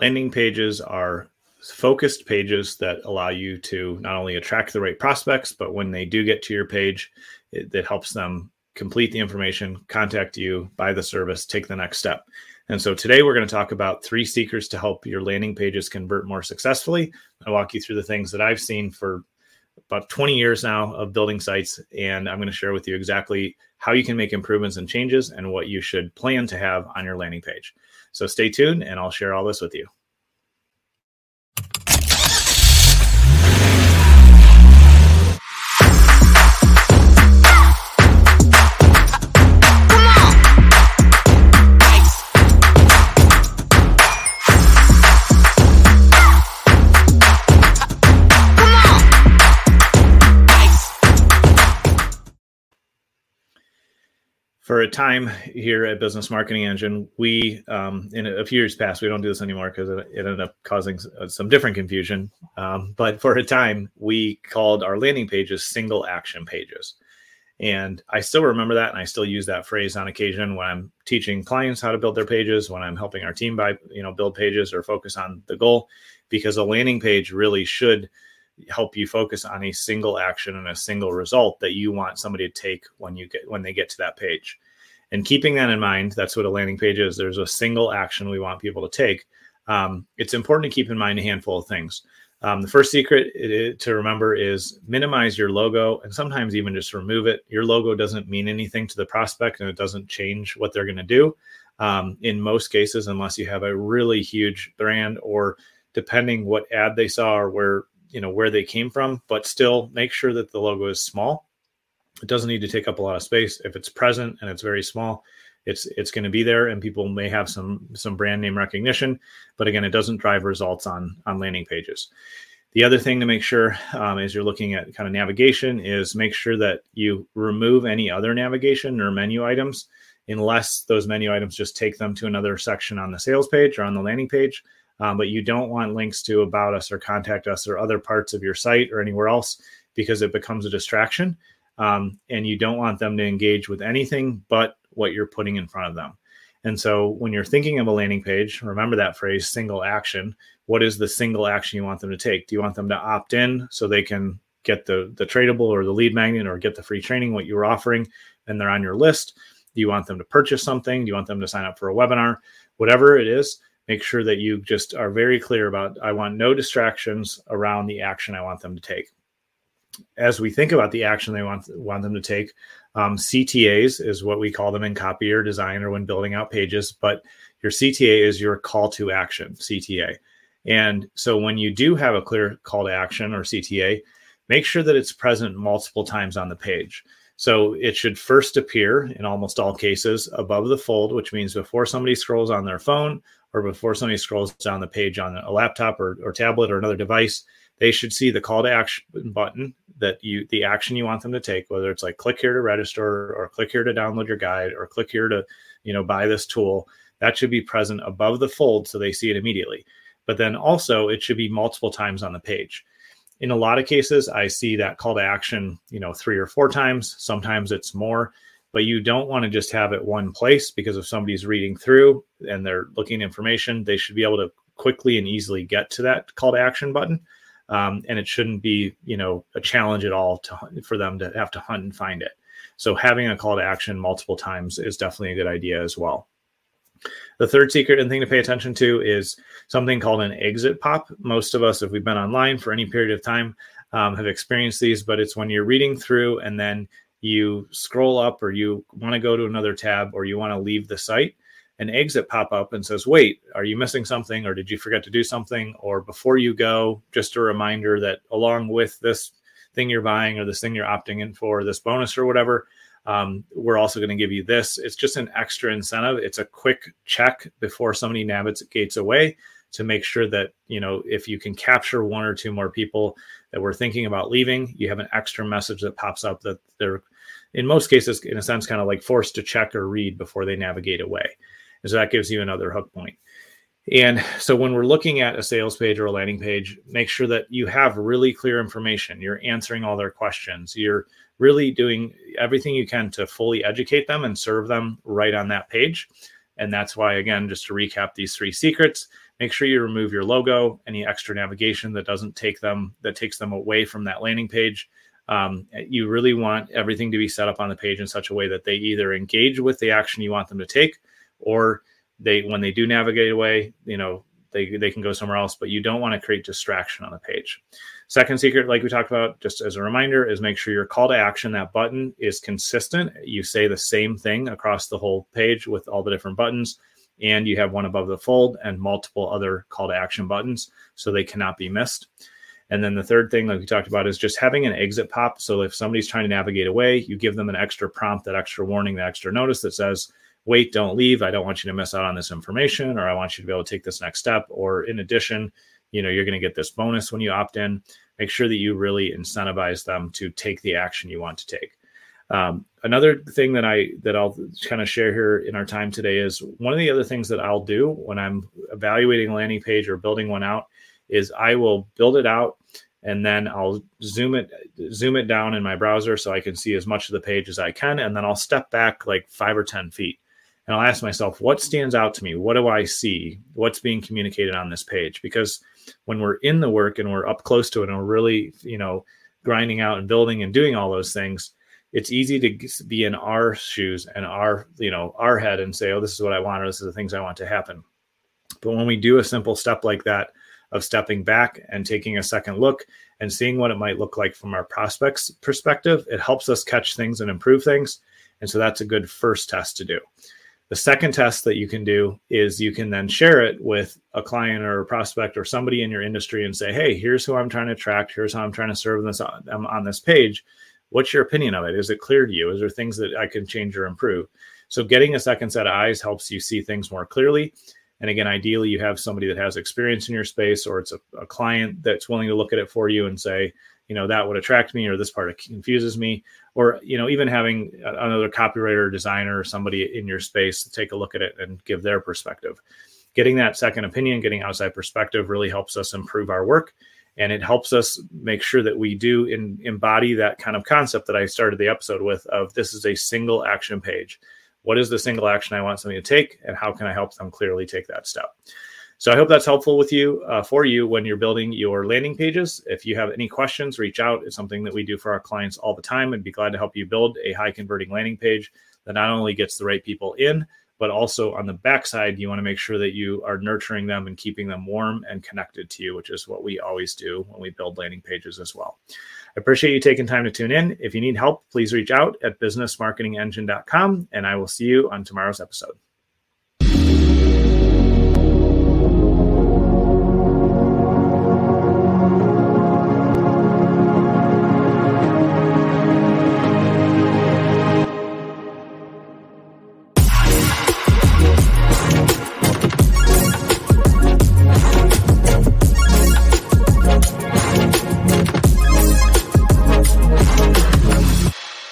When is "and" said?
12.70-12.80, 21.98-22.28, 24.76-24.88, 25.30-25.50, 28.82-28.98, 67.58-68.02, 68.88-68.98, 80.56-80.68, 85.12-85.24, 96.00-96.14, 99.60-99.68, 114.40-114.50, 116.68-116.80, 142.28-142.46, 146.64-146.78, 158.46-158.60, 180.66-181.08, 222.48-222.64, 225.18-225.26, 228.08-228.18, 231.84-231.94, 237.98-238.10, 246.40-246.58, 252.72-252.84, 281.82-281.90, 283.92-284.24, 294.24-294.38, 296.58-296.72, 327.22-327.46, 328.64-328.80, 332.70-332.82, 363.02-363.24, 367.98-368.16, 370.70-370.78, 377.00-377.10, 377.88-377.98, 379.98-380.06, 380.44-380.54, 384.14-384.24, 385.58-385.74, 391.70-391.84, 393.18-393.32, 397.20-397.28, 398.40-398.48, 406.44-406.56, 418.00-418.08, 423.06-423.20, 431.40-431.62, 437.16-437.32, 446.44-446.56, 456.12-456.22, 464.06-464.18, 465.08-465.22, 474.12-474.26